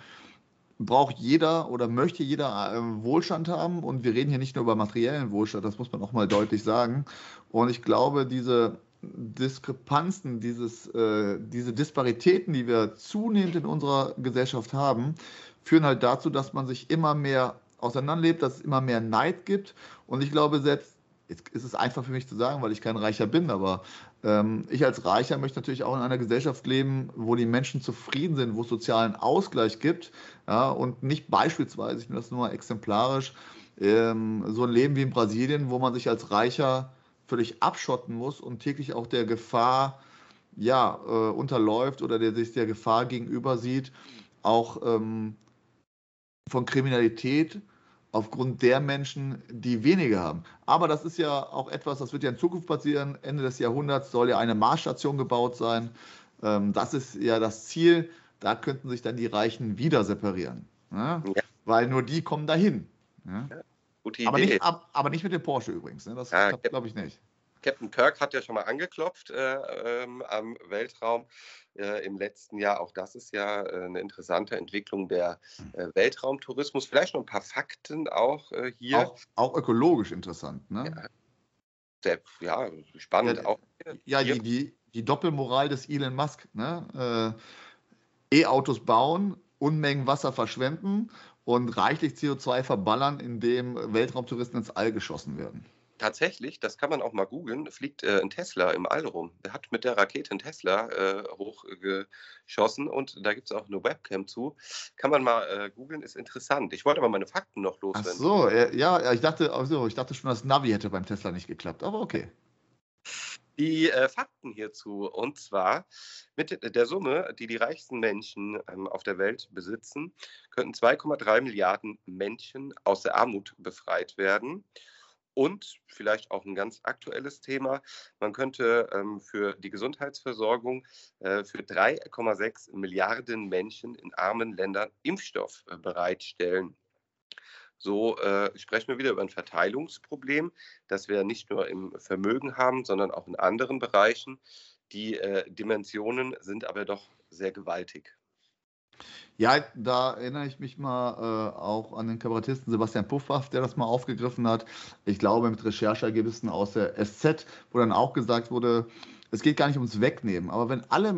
braucht 0.79 1.19
jeder 1.19 1.71
oder 1.71 1.89
möchte 1.89 2.23
jeder 2.23 2.75
äh, 2.75 3.05
Wohlstand 3.05 3.49
haben 3.49 3.85
und 3.85 4.05
wir 4.05 4.15
reden 4.15 4.31
hier 4.31 4.39
nicht 4.39 4.57
nur 4.57 4.65
über 4.65 4.75
materiellen 4.75 5.31
Wohlstand, 5.31 5.65
das 5.65 5.79
muss 5.79 5.93
man 5.93 6.03
auch 6.03 6.13
mal 6.13 6.27
deutlich 6.27 6.63
sagen. 6.63 7.05
Und 7.51 7.71
ich 7.71 7.83
glaube, 7.83 8.27
diese 8.27 8.79
Diskrepanzen, 9.03 10.41
dieses, 10.41 10.87
äh, 10.89 11.39
diese 11.41 11.73
Disparitäten, 11.73 12.53
die 12.53 12.67
wir 12.67 12.95
zunehmend 12.95 13.57
in 13.57 13.67
unserer 13.67 14.15
Gesellschaft 14.17 14.73
haben, 14.73 15.15
führen 15.65 15.85
halt 15.85 16.03
dazu, 16.03 16.31
dass 16.31 16.53
man 16.53 16.67
sich 16.67 16.91
immer 16.91 17.15
mehr 17.15 17.57
auseinanderlebt, 17.83 18.43
dass 18.43 18.57
es 18.57 18.61
immer 18.61 18.81
mehr 18.81 19.01
Neid 19.01 19.47
gibt. 19.47 19.75
Und 20.07 20.23
ich 20.23 20.31
glaube, 20.31 20.61
selbst, 20.61 20.97
jetzt 21.29 21.49
ist 21.51 21.65
es 21.65 21.75
einfach 21.75 22.05
für 22.05 22.13
mich 22.13 22.29
zu 22.29 22.37
sagen, 22.37 22.63
weil 22.63 22.73
ich 22.73 22.81
kein 22.81 22.97
Reicher 22.97 23.27
bin, 23.27 23.51
aber 23.51 23.83
ähm, 24.25 24.65
ich 24.71 24.85
als 24.85 25.05
Reicher 25.05 25.39
möchte 25.39 25.59
natürlich 25.59 25.85
auch 25.85 25.97
in 25.97 26.03
einer 26.03 26.19
Gesellschaft 26.19 26.67
leben, 26.67 27.11
wo 27.17 27.35
die 27.35 27.47
Menschen 27.47 27.81
zufrieden 27.81 28.37
sind, 28.37 28.55
wo 28.55 28.63
es 28.63 28.69
sozialen 28.69 29.17
Ausgleich 29.17 29.79
gibt. 29.81 30.13
Ja, 30.47 30.71
und 30.71 31.03
nicht 31.03 31.31
beispielsweise, 31.31 32.01
ich 32.01 32.09
nehme 32.09 32.21
das 32.21 32.31
nur 32.31 32.41
mal 32.41 32.53
exemplarisch, 32.53 33.33
ähm, 33.81 34.45
so 34.49 34.65
ein 34.65 34.71
Leben 34.71 34.97
wie 34.97 35.03
in 35.03 35.11
Brasilien, 35.11 35.71
wo 35.71 35.79
man 35.79 35.95
sich 35.95 36.09
als 36.09 36.31
Reicher 36.31 36.93
völlig 37.27 37.63
abschotten 37.63 38.15
muss 38.15 38.41
und 38.41 38.61
täglich 38.61 38.93
auch 38.93 39.07
der 39.07 39.25
Gefahr 39.25 40.01
ja, 40.57 41.01
äh, 41.07 41.31
unterläuft 41.31 42.03
oder 42.03 42.19
der 42.19 42.35
sich 42.35 42.53
der 42.53 42.67
Gefahr 42.67 43.07
gegenüber 43.07 43.57
sieht, 43.57 43.91
auch 44.43 44.83
ähm, 44.85 45.37
von 46.51 46.67
Kriminalität 46.67 47.61
aufgrund 48.13 48.63
der 48.63 48.79
Menschen, 48.79 49.43
die 49.51 49.83
weniger 49.83 50.21
haben. 50.21 50.45
Aber 50.67 50.87
das 50.87 51.05
ist 51.05 51.19
ja 51.19 51.43
auch 51.43 51.71
etwas, 51.71 51.99
das 51.99 52.13
wird 52.13 52.23
ja 52.23 52.31
in 52.31 52.37
Zukunft 52.37 52.69
passieren. 52.69 53.19
Ende 53.23 53.43
des 53.43 53.59
Jahrhunderts 53.59 54.11
soll 54.13 54.29
ja 54.29 54.39
eine 54.39 54.55
Marsstation 54.55 55.17
gebaut 55.19 55.57
sein. 55.57 55.91
Ähm, 56.43 56.73
das 56.73 56.95
ist 56.95 57.17
ja 57.17 57.41
das 57.41 57.67
Ziel. 57.67 58.11
Da 58.39 58.55
könnten 58.55 58.89
sich 58.89 59.03
dann 59.03 59.17
die 59.17 59.27
Reichen 59.27 59.79
wieder 59.79 60.05
separieren. 60.05 60.67
Ne? 60.91 61.23
Ja. 61.35 61.43
Weil 61.65 61.89
nur 61.89 62.03
die 62.03 62.23
kommen 62.23 62.47
dahin. 62.47 62.87
Ne? 63.25 63.47
Ja, 63.51 63.57
gute 64.03 64.23
Idee. 64.23 64.29
Aber 64.29 64.39
nicht, 64.39 64.63
aber 64.63 65.11
nicht, 65.11 65.25
mit 65.25 65.33
dem 65.33 65.43
Porsche 65.43 65.73
übrigens. 65.73 66.07
Ne? 66.07 66.15
Das 66.15 66.31
ja, 66.31 66.51
glaube 66.51 66.89
ich 66.89 66.95
nicht. 66.95 67.19
Captain 67.63 67.91
Kirk 67.91 68.21
hat 68.21 68.35
ja 68.35 68.43
schon 68.43 68.55
mal 68.55 68.63
angeklopft 68.63 69.31
äh, 69.31 69.55
ähm, 70.03 70.23
am 70.23 70.57
Weltraum 70.69 71.27
äh, 71.75 72.05
im 72.05 72.19
letzten 72.19 72.59
Jahr. 72.59 72.81
Auch 72.81 72.93
das 72.93 73.15
ist 73.15 73.33
ja 73.33 73.63
äh, 73.63 73.85
eine 73.85 74.01
interessante 74.01 74.57
Entwicklung 74.57 75.09
der 75.09 75.41
äh, 75.73 75.89
Weltraumtourismus. 75.95 76.87
Vielleicht 76.87 77.15
noch 77.15 77.23
ein 77.23 77.27
paar 77.27 77.43
Fakten 77.43 78.09
auch 78.09 78.53
äh, 78.53 78.73
hier. 78.79 78.99
Auch, 78.99 79.19
auch, 79.37 79.57
ökologisch 79.57 80.13
interessant, 80.13 80.71
ne? 80.71 80.93
Ja, 80.95 81.07
sehr, 82.03 82.21
ja 82.41 82.71
spannend 82.97 83.39
ja, 83.39 83.47
auch. 83.47 83.59
Ja, 84.05 84.23
die, 84.23 84.39
die, 84.41 84.77
die, 84.95 85.05
Doppelmoral 85.05 85.69
des 85.69 85.89
Elon 85.89 86.15
Musk. 86.15 86.49
Ne? 86.53 87.37
Äh, 88.31 88.43
E-Autos 88.43 88.85
bauen, 88.85 89.37
Unmengen 89.59 90.07
Wasser 90.07 90.33
verschwenden 90.33 91.11
und 91.45 91.69
reichlich 91.77 92.15
CO2 92.15 92.63
verballern, 92.63 93.21
indem 93.21 93.93
Weltraumtouristen 93.93 94.59
ins 94.59 94.71
All 94.71 94.93
geschossen 94.93 95.39
werden. 95.39 95.65
Tatsächlich, 96.03 96.59
das 96.59 96.79
kann 96.79 96.91
man 96.91 97.01
auch 97.01 97.13
mal 97.13 97.27
googeln, 97.27 97.71
fliegt 97.71 98.03
äh, 98.03 98.21
ein 98.21 98.29
Tesla 98.29 98.73
im 98.73 98.87
All 98.87 99.07
rum. 99.07 99.31
Der 99.45 99.53
hat 99.53 99.71
mit 99.71 99.85
der 99.85 99.97
Rakete 99.97 100.33
einen 100.33 100.41
Tesla 100.41 100.89
äh, 100.89 101.23
hochgeschossen 101.39 102.89
und 102.89 103.25
da 103.25 103.35
gibt 103.35 103.49
es 103.49 103.57
auch 103.57 103.69
eine 103.69 103.85
Webcam 103.85 104.27
zu. 104.27 104.57
Kann 104.97 105.13
man 105.13 105.23
mal 105.23 105.45
äh, 105.45 105.71
googeln, 105.71 106.03
ist 106.03 106.17
interessant. 106.17 106.73
Ich 106.73 106.85
wollte 106.85 106.99
aber 106.99 107.09
meine 107.09 107.29
Fakten 107.29 107.61
noch 107.63 107.81
loswerden. 107.81 108.11
Ach 108.15 108.19
so, 108.19 108.51
ja, 108.51 109.13
ich 109.13 109.21
dachte, 109.21 109.53
also, 109.53 109.87
ich 109.87 109.95
dachte 109.95 110.13
schon, 110.15 110.29
das 110.29 110.43
Navi 110.43 110.71
hätte 110.71 110.91
beim 110.91 111.07
Tesla 111.07 111.31
nicht 111.31 111.47
geklappt, 111.47 111.85
aber 111.85 112.01
okay. 112.01 112.33
Die 113.57 113.89
äh, 113.89 114.09
Fakten 114.09 114.51
hierzu, 114.51 115.09
und 115.09 115.39
zwar 115.39 115.87
mit 116.35 116.59
der 116.75 116.87
Summe, 116.87 117.33
die 117.39 117.47
die 117.47 117.59
reichsten 117.59 118.01
Menschen 118.01 118.59
ähm, 118.69 118.89
auf 118.89 119.05
der 119.05 119.19
Welt 119.19 119.49
besitzen, 119.53 120.13
könnten 120.51 120.73
2,3 120.73 121.43
Milliarden 121.43 122.01
Menschen 122.07 122.75
aus 122.83 123.03
der 123.03 123.15
Armut 123.15 123.55
befreit 123.57 124.19
werden. 124.19 124.65
Und 125.35 125.81
vielleicht 125.87 126.31
auch 126.31 126.45
ein 126.45 126.55
ganz 126.55 126.81
aktuelles 126.83 127.41
Thema, 127.41 127.83
man 128.21 128.33
könnte 128.33 128.91
ähm, 128.93 129.21
für 129.21 129.55
die 129.55 129.71
Gesundheitsversorgung 129.71 130.87
äh, 131.21 131.45
für 131.45 131.63
3,6 131.63 132.77
Milliarden 132.77 133.49
Menschen 133.49 133.95
in 133.95 134.13
armen 134.15 134.57
Ländern 134.57 134.91
Impfstoff 135.03 135.65
äh, 135.71 135.77
bereitstellen. 135.77 136.77
So 137.79 138.17
äh, 138.19 138.57
sprechen 138.57 138.89
wir 138.89 138.99
wieder 138.99 139.11
über 139.11 139.23
ein 139.23 139.29
Verteilungsproblem, 139.29 140.53
das 140.87 141.09
wir 141.09 141.25
nicht 141.25 141.51
nur 141.51 141.67
im 141.67 141.93
Vermögen 141.99 142.57
haben, 142.57 142.85
sondern 142.85 143.11
auch 143.11 143.27
in 143.27 143.35
anderen 143.35 143.81
Bereichen. 143.81 144.39
Die 144.93 145.19
äh, 145.19 145.51
Dimensionen 145.51 146.37
sind 146.41 146.65
aber 146.65 146.85
doch 146.85 147.11
sehr 147.31 147.51
gewaltig. 147.51 148.17
Ja, 149.39 149.65
da 149.75 150.13
erinnere 150.13 150.47
ich 150.47 150.61
mich 150.61 150.79
mal 150.79 151.15
äh, 151.15 151.59
auch 151.59 151.97
an 151.97 152.07
den 152.07 152.19
Kabarettisten 152.19 152.71
Sebastian 152.71 153.09
Puffpaff, 153.09 153.49
der 153.49 153.61
das 153.61 153.77
mal 153.77 153.87
aufgegriffen 153.87 154.47
hat. 154.47 154.67
Ich 155.05 155.19
glaube, 155.19 155.51
mit 155.51 155.65
Rechercheergebnissen 155.65 156.49
aus 156.49 156.75
der 156.75 156.95
SZ, 157.03 157.47
wo 157.71 157.79
dann 157.79 157.93
auch 157.93 158.13
gesagt 158.13 158.51
wurde, 158.51 158.87
es 159.33 159.41
geht 159.41 159.57
gar 159.57 159.67
nicht 159.67 159.79
ums 159.79 160.01
Wegnehmen, 160.01 160.51
aber 160.51 160.69
wenn 160.69 160.85
alle, 160.91 161.15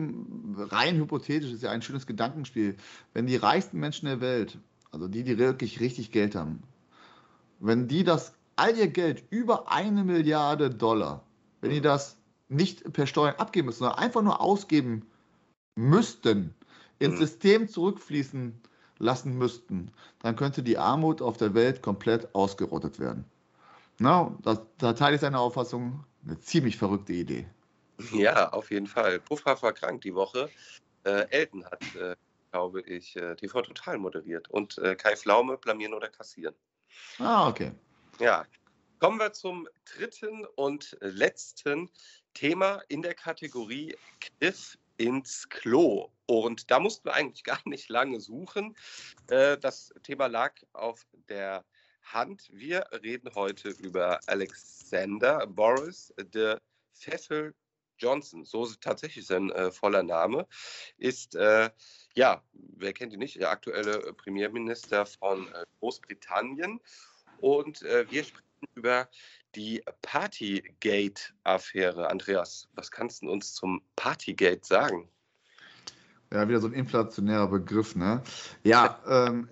rein 0.56 0.96
hypothetisch, 0.96 1.52
ist 1.52 1.64
ja 1.64 1.70
ein 1.72 1.82
schönes 1.82 2.06
Gedankenspiel, 2.06 2.76
wenn 3.12 3.26
die 3.26 3.36
reichsten 3.36 3.80
Menschen 3.80 4.06
der 4.06 4.20
Welt, 4.20 4.58
also 4.92 5.08
die, 5.08 5.24
die 5.24 5.36
wirklich 5.36 5.80
richtig 5.80 6.12
Geld 6.12 6.36
haben, 6.36 6.62
wenn 7.58 7.88
die 7.88 8.04
das, 8.04 8.32
all 8.54 8.76
ihr 8.76 8.86
Geld, 8.86 9.24
über 9.30 9.70
eine 9.72 10.04
Milliarde 10.04 10.70
Dollar, 10.70 11.24
wenn 11.60 11.70
die 11.70 11.80
das 11.80 12.16
nicht 12.48 12.92
per 12.92 13.08
Steuern 13.08 13.34
abgeben 13.36 13.66
müssen, 13.66 13.80
sondern 13.80 13.98
einfach 13.98 14.22
nur 14.22 14.40
ausgeben 14.40 15.02
müssten, 15.74 16.54
ins 16.98 17.14
mhm. 17.14 17.18
System 17.18 17.68
zurückfließen 17.68 18.60
lassen 18.98 19.36
müssten, 19.36 19.90
dann 20.22 20.36
könnte 20.36 20.62
die 20.62 20.78
Armut 20.78 21.20
auf 21.20 21.36
der 21.36 21.54
Welt 21.54 21.82
komplett 21.82 22.34
ausgerottet 22.34 22.98
werden. 22.98 23.24
Na, 23.98 24.36
das, 24.42 24.60
da 24.78 24.92
teile 24.92 25.16
ich 25.16 25.20
seine 25.20 25.38
Auffassung, 25.38 26.04
eine 26.24 26.40
ziemlich 26.40 26.76
verrückte 26.76 27.12
Idee. 27.12 27.46
Ja, 28.12 28.50
auf 28.52 28.70
jeden 28.70 28.86
Fall. 28.86 29.20
Puffhaff 29.20 29.62
war 29.62 29.72
krank 29.72 30.00
die 30.00 30.14
Woche. 30.14 30.50
Äh, 31.04 31.28
Elton 31.30 31.64
hat, 31.64 31.82
äh, 31.94 32.16
glaube 32.50 32.80
ich, 32.82 33.14
äh, 33.16 33.36
TV 33.36 33.62
Total 33.62 33.98
moderiert. 33.98 34.50
Und 34.50 34.78
äh, 34.78 34.96
Kai 34.96 35.16
Flaume 35.16 35.58
blamieren 35.58 35.94
oder 35.94 36.08
kassieren. 36.08 36.54
Ah, 37.18 37.48
okay. 37.48 37.72
Ja. 38.18 38.44
Kommen 38.98 39.18
wir 39.18 39.32
zum 39.32 39.68
dritten 39.84 40.46
und 40.56 40.96
letzten 41.00 41.90
Thema 42.32 42.80
in 42.88 43.02
der 43.02 43.14
Kategorie 43.14 43.94
Griff 44.40 44.78
ins 44.96 45.48
Klo. 45.48 46.10
Und 46.26 46.70
da 46.70 46.80
mussten 46.80 47.06
wir 47.06 47.14
eigentlich 47.14 47.44
gar 47.44 47.60
nicht 47.64 47.88
lange 47.88 48.20
suchen. 48.20 48.76
Äh, 49.28 49.58
das 49.58 49.92
Thema 50.02 50.26
lag 50.26 50.54
auf 50.72 51.06
der 51.28 51.64
Hand. 52.02 52.48
Wir 52.52 52.86
reden 53.02 53.34
heute 53.34 53.70
über 53.70 54.20
Alexander 54.26 55.46
Boris 55.46 56.12
de 56.18 56.58
Pfeffel 56.94 57.54
Johnson, 57.98 58.44
so 58.44 58.64
ist 58.64 58.80
tatsächlich 58.80 59.26
sein 59.26 59.50
äh, 59.50 59.70
voller 59.70 60.02
Name, 60.02 60.48
ist, 60.98 61.36
äh, 61.36 61.70
ja, 62.14 62.42
wer 62.52 62.92
kennt 62.92 63.12
ihn 63.12 63.20
nicht, 63.20 63.40
der 63.40 63.50
aktuelle 63.50 64.12
Premierminister 64.14 65.06
von 65.06 65.48
Großbritannien. 65.78 66.80
Und 67.40 67.82
wir 67.82 68.24
sprechen 68.24 68.44
über 68.74 69.08
die 69.54 69.82
Partygate-Affäre. 70.02 72.10
Andreas, 72.10 72.68
was 72.74 72.90
kannst 72.90 73.22
du 73.22 73.30
uns 73.30 73.54
zum 73.54 73.82
Partygate 73.96 74.64
sagen? 74.64 75.08
Ja, 76.32 76.48
wieder 76.48 76.60
so 76.60 76.66
ein 76.66 76.72
inflationärer 76.72 77.48
Begriff, 77.48 77.94
ne? 77.94 78.22
Ja, 78.64 78.98
ähm, 79.08 79.48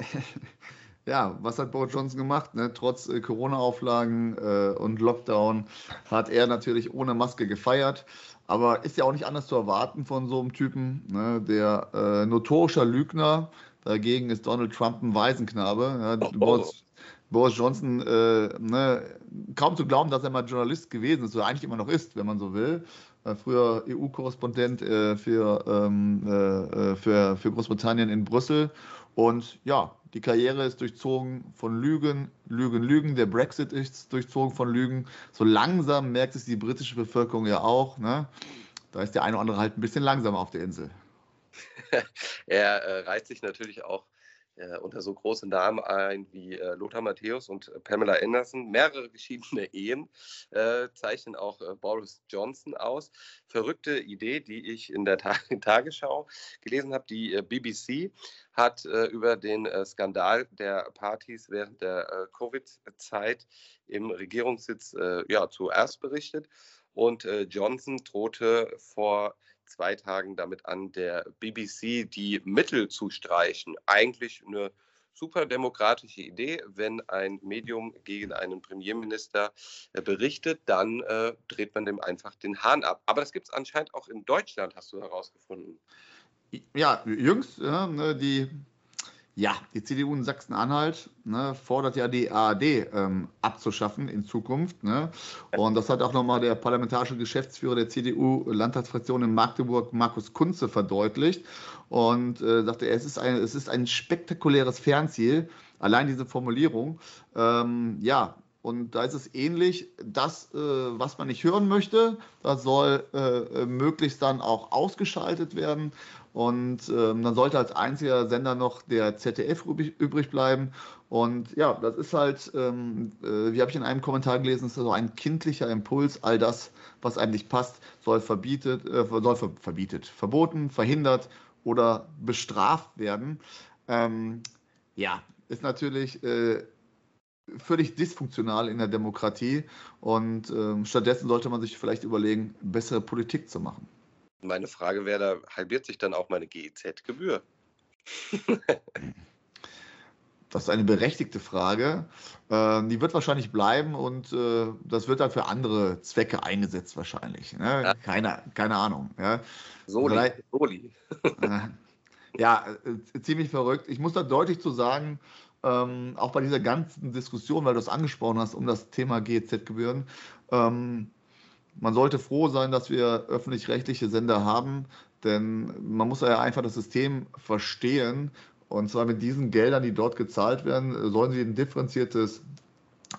ja, 1.07 1.39
was 1.41 1.59
hat 1.59 1.71
Boris 1.71 1.93
Johnson 1.93 2.19
gemacht? 2.19 2.55
Ne? 2.55 2.73
Trotz 2.73 3.09
äh, 3.09 3.21
Corona-Auflagen 3.21 4.37
äh, 4.39 4.75
und 4.77 5.01
Lockdown 5.01 5.67
hat 6.11 6.29
er 6.29 6.47
natürlich 6.47 6.93
ohne 6.93 7.15
Maske 7.15 7.47
gefeiert. 7.47 8.05
Aber 8.49 8.85
ist 8.85 8.99
ja 8.99 9.05
auch 9.05 9.13
nicht 9.13 9.25
anders 9.25 9.47
zu 9.47 9.55
erwarten 9.55 10.05
von 10.05 10.29
so 10.29 10.41
einem 10.41 10.53
Typen. 10.53 11.05
Ne? 11.09 11.41
Der 11.41 11.89
äh, 11.95 12.27
notorischer 12.27 12.85
Lügner. 12.85 13.51
Dagegen 13.85 14.31
ist 14.31 14.47
Donald 14.47 14.73
Trump 14.73 15.03
ein 15.03 15.15
Waisenknabe. 15.15 15.99
Ja? 16.01 16.19
Oh, 16.21 16.31
oh. 16.35 16.39
Boris, 16.39 16.85
Boris, 17.33 17.57
Johnson, 17.57 18.01
äh, 18.01 18.49
ne? 18.61 19.03
kaum 19.57 19.77
zu 19.77 19.87
glauben, 19.87 20.11
dass 20.11 20.23
er 20.23 20.31
mal 20.31 20.45
Journalist 20.45 20.91
gewesen 20.91 21.25
ist, 21.25 21.35
oder 21.35 21.47
eigentlich 21.47 21.65
immer 21.65 21.77
noch 21.77 21.89
ist, 21.89 22.15
wenn 22.15 22.27
man 22.27 22.39
so 22.39 22.53
will. 22.55 22.85
Äh, 23.25 23.35
früher 23.35 23.85
EU-Korrespondent 23.89 24.83
äh, 24.83 25.17
für, 25.17 25.65
ähm, 25.67 26.27
äh, 26.27 26.95
für, 26.97 27.37
für 27.37 27.51
Großbritannien 27.51 28.11
in 28.11 28.25
Brüssel. 28.25 28.71
Und 29.15 29.59
ja, 29.65 29.95
die 30.15 30.21
Karriere 30.21 30.65
ist 30.65 30.81
durchzogen 30.81 31.45
von 31.55 31.81
Lügen, 31.81 32.31
Lügen, 32.49 32.83
Lügen. 32.83 33.17
Der 33.17 33.27
Brexit 33.27 33.73
ist 33.73 34.13
durchzogen 34.13 34.55
von 34.55 34.69
Lügen. 34.69 35.07
So 35.33 35.45
langsam 35.45 36.13
merkt 36.13 36.37
es 36.37 36.45
die 36.45 36.57
britische 36.57 36.97
Bevölkerung 36.97 37.47
ja 37.47 37.61
auch. 37.61 37.99
Ne? 37.99 38.27
Da 38.91 39.03
ist 39.03 39.15
der 39.15 39.23
eine 39.23 39.37
oder 39.37 39.41
andere 39.41 39.57
halt 39.57 39.79
ein 39.79 39.81
bisschen 39.81 40.03
langsamer 40.03 40.39
auf 40.39 40.51
der 40.51 40.65
Insel. 40.65 40.91
er 42.47 42.83
äh, 42.83 43.01
reiht 43.05 43.27
sich 43.27 43.43
natürlich 43.43 43.85
auch 43.85 44.05
äh, 44.05 44.22
unter 44.83 45.01
so 45.01 45.15
große 45.15 45.49
Namen 45.49 45.81
ein 45.81 46.27
wie 46.33 46.59
äh, 46.59 46.75
Lothar 46.75 47.01
Matthäus 47.01 47.49
und 47.49 47.69
äh, 47.69 47.81
Pamela 47.81 48.15
Anderson. 48.23 48.71
Mehrere 48.71 49.09
geschiedene 49.11 49.73
Ehen 49.73 50.09
äh, 50.51 50.89
zeichnen 50.95 51.37
auch 51.37 51.61
äh, 51.61 51.75
Boris 51.75 52.23
Johnson 52.29 52.75
aus. 52.75 53.11
Verrückte 53.47 53.99
Idee, 53.99 54.41
die 54.41 54.73
ich 54.73 54.93
in 54.93 55.05
der 55.05 55.19
Ta 55.19 55.35
Tagesschau 55.61 56.29
gelesen 56.61 56.93
habe. 56.93 57.05
Die 57.09 57.35
äh, 57.35 57.43
BBC 57.43 58.13
hat 58.53 58.85
über 58.85 59.37
den 59.39 59.67
Skandal 59.87 60.47
der 60.51 60.91
Partys 60.93 61.49
während 61.49 61.81
der 61.81 62.29
Covid-Zeit 62.37 63.47
im 63.87 64.11
Regierungssitz 64.11 64.95
ja, 65.29 65.49
zuerst 65.49 66.01
berichtet. 66.01 66.51
Und 66.93 67.27
Johnson 67.49 67.97
drohte 68.05 68.71
vor 68.77 69.37
zwei 69.67 69.95
Tagen 69.95 70.37
damit 70.37 70.67
an, 70.67 70.93
der 70.93 71.25
BBC 71.41 72.11
die 72.11 72.41
Mittel 72.45 72.89
zu 72.89 73.11
streichen. 73.11 73.75
Eigentlich 73.87 74.43
eine 74.47 74.71
super 75.15 75.47
demokratische 75.47 76.23
Idee. 76.23 76.63
Wenn 76.67 77.01
ein 77.09 77.39
Medium 77.43 77.95
gegen 78.05 78.33
einen 78.33 78.63
Premierminister 78.63 79.53
äh, 79.93 80.03
berichtet, 80.03 80.61
dann 80.67 81.01
äh, 81.01 81.35
dreht 81.49 81.75
man 81.75 81.85
dem 81.85 82.01
einfach 82.01 82.35
den 82.37 82.63
Hahn 82.63 82.85
ab. 82.85 83.03
Aber 83.07 83.21
das 83.21 83.33
gibt 83.33 83.49
es 83.49 83.53
anscheinend 83.53 83.95
auch 83.95 84.09
in 84.09 84.25
Deutschland, 84.25 84.75
hast 84.75 84.93
du 84.93 85.01
herausgefunden. 85.01 85.79
Ja, 86.75 87.03
jüngst, 87.07 87.59
ja, 87.59 87.87
ne, 87.87 88.15
die 88.15 88.51
ja, 89.35 89.55
die 89.73 89.83
CDU 89.83 90.15
in 90.15 90.25
Sachsen-Anhalt 90.25 91.09
ne, 91.25 91.55
fordert 91.55 91.97
ja 91.97 92.07
die 92.07 92.31
ARD 92.31 92.63
ähm, 92.63 93.29
abzuschaffen 93.41 94.09
in 94.09 94.25
Zukunft. 94.25 94.85
Ne? 94.85 95.11
Und 95.57 95.75
das 95.75 95.89
hat 95.89 96.03
auch 96.03 96.13
nochmal 96.13 96.41
der 96.41 96.55
parlamentarische 96.55 97.17
Geschäftsführer 97.17 97.77
der 97.77 97.89
CDU-Landtagsfraktion 97.89 99.23
in 99.23 99.35
Magdeburg, 99.35 99.95
Markus 99.95 100.35
Kunze, 100.35 100.69
verdeutlicht. 100.69 101.47
Und 101.89 102.43
äh, 102.43 102.63
sagte, 102.63 102.89
es 102.89 103.07
ist, 103.07 103.19
ein, 103.19 103.37
es 103.37 103.55
ist 103.55 103.71
ein 103.71 103.87
spektakuläres 103.87 104.79
Fernziel, 104.79 105.49
allein 105.79 106.09
diese 106.09 106.27
Formulierung. 106.27 106.99
Ähm, 107.35 107.99
ja, 108.01 108.35
und 108.63 108.95
da 108.95 109.03
ist 109.03 109.15
es 109.15 109.35
ähnlich, 109.35 109.89
das, 110.05 110.55
äh, 110.55 110.59
was 110.59 111.19
man 111.19 111.27
nicht 111.27 111.43
hören 111.43 111.67
möchte, 111.67 112.17
das 112.43 112.63
soll 112.63 113.05
äh, 113.13 113.67
möglichst 113.67 114.23
dann 114.23 114.41
auch 114.41 114.71
ausgeschaltet 114.71 115.57
werden. 115.57 115.93
Und 116.33 116.89
ähm, 116.89 117.23
dann 117.23 117.35
sollte 117.35 117.59
als 117.59 117.73
einziger 117.73 118.29
Sender 118.29 118.55
noch 118.55 118.83
der 118.83 119.17
ZDF 119.17 119.67
übrig 119.67 120.31
bleiben. 120.31 120.73
Und 121.11 121.55
ja, 121.57 121.75
das 121.75 121.99
ist 121.99 122.15
halt, 122.15 122.51
ähm, 122.55 123.13
äh, 123.23 123.53
wie 123.53 123.61
habe 123.61 123.71
ich 123.71 123.77
in 123.77 123.83
einem 123.83 124.01
Kommentar 124.01 124.39
gelesen, 124.39 124.67
ist 124.67 124.77
so 124.77 124.91
ein 124.93 125.15
kindlicher 125.15 125.69
Impuls. 125.69 126.23
All 126.23 126.39
das, 126.39 126.71
was 127.03 127.19
eigentlich 127.19 127.51
passt, 127.51 127.83
soll 128.03 128.21
verbietet, 128.21 128.89
äh, 128.89 129.05
soll 129.07 129.37
ver 129.37 129.51
verbietet, 129.61 130.07
verboten, 130.07 130.71
verhindert 130.71 131.29
oder 131.65 132.09
bestraft 132.19 132.91
werden. 132.97 133.39
Ähm, 133.89 134.43
ja, 134.97 135.23
ist 135.49 135.63
natürlich 135.63 136.23
äh, 136.25 136.65
völlig 137.59 137.95
dysfunktional 137.95 138.69
in 138.69 138.79
der 138.79 138.89
Demokratie. 138.89 139.65
Und 140.01 140.51
ähm, 140.51 140.87
stattdessen 140.87 141.29
sollte 141.29 141.51
man 141.51 141.61
sich 141.61 141.77
vielleicht 141.77 142.05
überlegen, 142.05 142.55
bessere 142.63 143.03
Politik 143.03 143.51
zu 143.51 143.61
machen. 143.61 143.87
Meine 144.43 144.67
Frage 144.67 145.05
wäre, 145.05 145.19
da 145.19 145.37
halbiert 145.57 145.87
sich 145.87 145.99
dann 145.99 146.15
auch 146.15 146.29
meine 146.29 146.47
GEZ-Gebühr? 146.47 147.43
das 150.51 150.65
ist 150.65 150.69
eine 150.69 150.85
berechtigte 150.85 151.39
Frage. 151.41 152.07
Äh, 152.49 152.83
die 152.89 153.01
wird 153.01 153.15
wahrscheinlich 153.15 153.53
bleiben 153.53 153.95
und 153.95 154.33
äh, 154.33 154.67
das 154.85 155.09
wird 155.09 155.21
dann 155.21 155.31
für 155.31 155.47
andere 155.47 156.01
Zwecke 156.01 156.43
eingesetzt 156.43 156.97
wahrscheinlich. 156.97 157.57
Ne? 157.57 157.83
Ja. 157.85 157.95
Keine, 157.95 158.43
keine 158.55 158.77
Ahnung. 158.77 159.11
Ja. 159.19 159.41
Soli. 159.87 160.33
Soli. 160.51 160.91
äh, 161.41 161.61
ja, 162.37 162.65
ziemlich 163.23 163.51
verrückt. 163.51 163.89
Ich 163.89 163.99
muss 163.99 164.13
da 164.13 164.23
deutlich 164.23 164.61
zu 164.61 164.71
sagen, 164.71 165.21
ähm, 165.63 166.15
auch 166.17 166.33
bei 166.33 166.41
dieser 166.41 166.61
ganzen 166.61 167.13
Diskussion, 167.13 167.65
weil 167.65 167.75
du 167.75 167.81
es 167.81 167.89
angesprochen 167.89 168.39
hast, 168.39 168.55
um 168.55 168.67
das 168.67 168.91
Thema 168.91 169.21
GEZ-Gebühren, 169.21 170.07
ähm, 170.51 171.11
man 171.81 171.95
sollte 171.95 172.19
froh 172.19 172.49
sein, 172.49 172.71
dass 172.71 172.91
wir 172.91 173.27
öffentlich-rechtliche 173.29 174.09
Sender 174.09 174.45
haben, 174.45 174.87
denn 175.25 175.73
man 175.83 176.09
muss 176.09 176.21
ja 176.21 176.41
einfach 176.41 176.63
das 176.63 176.75
System 176.75 177.27
verstehen. 177.37 178.31
Und 178.69 178.91
zwar 178.91 179.05
mit 179.05 179.23
diesen 179.23 179.51
Geldern, 179.51 179.83
die 179.83 179.93
dort 179.93 180.17
gezahlt 180.17 180.65
werden, 180.65 181.13
sollen 181.13 181.33
sie 181.33 181.41
ein 181.41 181.55
differenziertes 181.55 182.43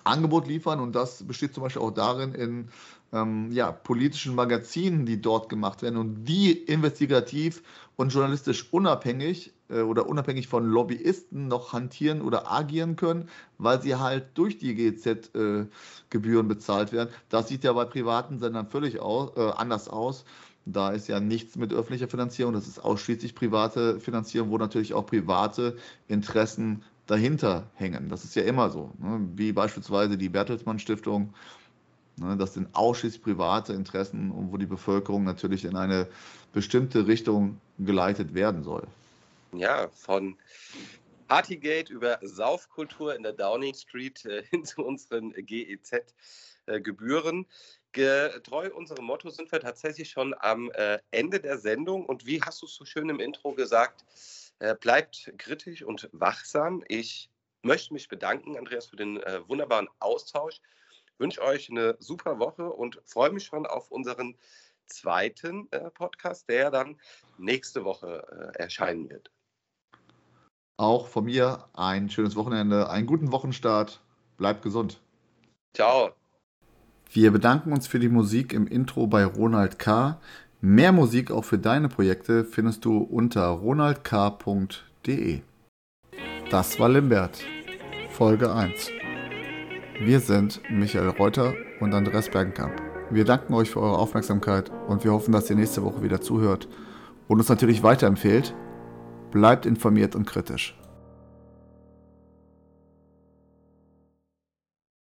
Angebot 0.02 0.48
liefern. 0.48 0.80
Und 0.80 0.94
das 0.94 1.22
besteht 1.26 1.54
zum 1.54 1.62
Beispiel 1.62 1.82
auch 1.82 1.92
darin, 1.92 2.34
in 2.34 2.68
ähm, 3.12 3.52
ja, 3.52 3.70
politischen 3.70 4.34
Magazinen, 4.34 5.06
die 5.06 5.20
dort 5.20 5.48
gemacht 5.48 5.82
werden 5.82 5.96
und 5.96 6.24
die 6.24 6.52
investigativ 6.52 7.62
und 7.96 8.12
journalistisch 8.12 8.72
unabhängig 8.72 9.53
oder 9.70 10.06
unabhängig 10.06 10.48
von 10.48 10.66
Lobbyisten 10.66 11.48
noch 11.48 11.72
hantieren 11.72 12.20
oder 12.20 12.50
agieren 12.50 12.96
können, 12.96 13.28
weil 13.58 13.80
sie 13.80 13.96
halt 13.96 14.26
durch 14.34 14.58
die 14.58 14.74
GZ-Gebühren 14.74 16.46
äh, 16.46 16.48
bezahlt 16.48 16.92
werden. 16.92 17.10
Das 17.28 17.48
sieht 17.48 17.64
ja 17.64 17.72
bei 17.72 17.84
privaten 17.84 18.38
Sendern 18.38 18.68
völlig 18.68 19.00
aus, 19.00 19.36
äh, 19.36 19.50
anders 19.56 19.88
aus. 19.88 20.24
Da 20.66 20.90
ist 20.90 21.08
ja 21.08 21.20
nichts 21.20 21.56
mit 21.56 21.72
öffentlicher 21.72 22.08
Finanzierung, 22.08 22.54
das 22.54 22.66
ist 22.66 22.78
ausschließlich 22.78 23.34
private 23.34 24.00
Finanzierung, 24.00 24.50
wo 24.50 24.58
natürlich 24.58 24.94
auch 24.94 25.04
private 25.04 25.76
Interessen 26.08 26.82
dahinter 27.06 27.64
hängen. 27.74 28.08
Das 28.08 28.24
ist 28.24 28.34
ja 28.34 28.42
immer 28.44 28.70
so, 28.70 28.90
ne? 28.98 29.28
wie 29.36 29.52
beispielsweise 29.52 30.16
die 30.16 30.30
Bertelsmann 30.30 30.78
Stiftung. 30.78 31.34
Ne? 32.16 32.36
Das 32.38 32.54
sind 32.54 32.68
ausschließlich 32.74 33.22
private 33.22 33.74
Interessen 33.74 34.32
wo 34.50 34.56
die 34.56 34.66
Bevölkerung 34.66 35.24
natürlich 35.24 35.64
in 35.64 35.76
eine 35.76 36.06
bestimmte 36.52 37.06
Richtung 37.06 37.60
geleitet 37.78 38.34
werden 38.34 38.62
soll. 38.62 38.86
Ja, 39.56 39.88
von 39.88 40.38
Partygate 41.28 41.92
über 41.92 42.18
Saufkultur 42.22 43.14
in 43.14 43.22
der 43.22 43.32
Downing 43.32 43.74
Street 43.74 44.24
äh, 44.24 44.42
hin 44.50 44.64
zu 44.64 44.84
unseren 44.84 45.32
GEZ-Gebühren. 45.32 47.46
Getreu 47.92 48.70
unserem 48.74 49.04
Motto 49.04 49.30
sind 49.30 49.52
wir 49.52 49.60
tatsächlich 49.60 50.10
schon 50.10 50.34
am 50.38 50.70
äh, 50.72 50.98
Ende 51.12 51.40
der 51.40 51.58
Sendung. 51.58 52.06
Und 52.06 52.26
wie 52.26 52.42
hast 52.42 52.62
du 52.62 52.66
es 52.66 52.74
so 52.74 52.84
schön 52.84 53.08
im 53.08 53.20
Intro 53.20 53.54
gesagt, 53.54 54.04
äh, 54.58 54.74
bleibt 54.74 55.32
kritisch 55.38 55.82
und 55.82 56.08
wachsam. 56.12 56.82
Ich 56.88 57.30
möchte 57.62 57.94
mich 57.94 58.08
bedanken, 58.08 58.56
Andreas, 58.56 58.86
für 58.86 58.96
den 58.96 59.22
äh, 59.22 59.48
wunderbaren 59.48 59.88
Austausch. 60.00 60.60
Wünsche 61.18 61.42
euch 61.42 61.70
eine 61.70 61.96
super 62.00 62.40
Woche 62.40 62.70
und 62.70 63.00
freue 63.04 63.30
mich 63.30 63.44
schon 63.44 63.66
auf 63.66 63.90
unseren 63.90 64.36
zweiten 64.86 65.68
äh, 65.70 65.90
Podcast, 65.90 66.48
der 66.48 66.70
dann 66.70 67.00
nächste 67.38 67.84
Woche 67.84 68.52
äh, 68.56 68.62
erscheinen 68.62 69.08
wird. 69.08 69.30
Auch 70.76 71.06
von 71.06 71.24
mir 71.24 71.64
ein 71.72 72.10
schönes 72.10 72.36
Wochenende, 72.36 72.90
einen 72.90 73.06
guten 73.06 73.30
Wochenstart. 73.30 74.00
Bleibt 74.36 74.62
gesund. 74.62 75.00
Ciao. 75.74 76.10
Wir 77.10 77.30
bedanken 77.30 77.72
uns 77.72 77.86
für 77.86 78.00
die 78.00 78.08
Musik 78.08 78.52
im 78.52 78.66
Intro 78.66 79.06
bei 79.06 79.24
Ronald 79.24 79.78
K. 79.78 80.18
Mehr 80.60 80.92
Musik 80.92 81.30
auch 81.30 81.44
für 81.44 81.58
deine 81.58 81.88
Projekte 81.88 82.44
findest 82.44 82.84
du 82.84 82.98
unter 82.98 83.46
ronaldk.de. 83.48 85.42
Das 86.50 86.80
war 86.80 86.88
Limbert, 86.88 87.44
Folge 88.10 88.52
1. 88.52 88.90
Wir 90.00 90.18
sind 90.18 90.60
Michael 90.70 91.10
Reuter 91.10 91.54
und 91.80 91.94
Andreas 91.94 92.28
Bergenkamp. 92.28 92.82
Wir 93.10 93.24
danken 93.24 93.54
euch 93.54 93.70
für 93.70 93.80
eure 93.80 93.98
Aufmerksamkeit 93.98 94.72
und 94.88 95.04
wir 95.04 95.12
hoffen, 95.12 95.32
dass 95.32 95.48
ihr 95.50 95.56
nächste 95.56 95.84
Woche 95.84 96.02
wieder 96.02 96.20
zuhört 96.20 96.66
und 97.28 97.38
uns 97.38 97.48
natürlich 97.48 97.82
weiterempfehlt. 97.82 98.54
Bleibt 99.34 99.66
informiert 99.66 100.14
und 100.14 100.26
kritisch. 100.26 100.76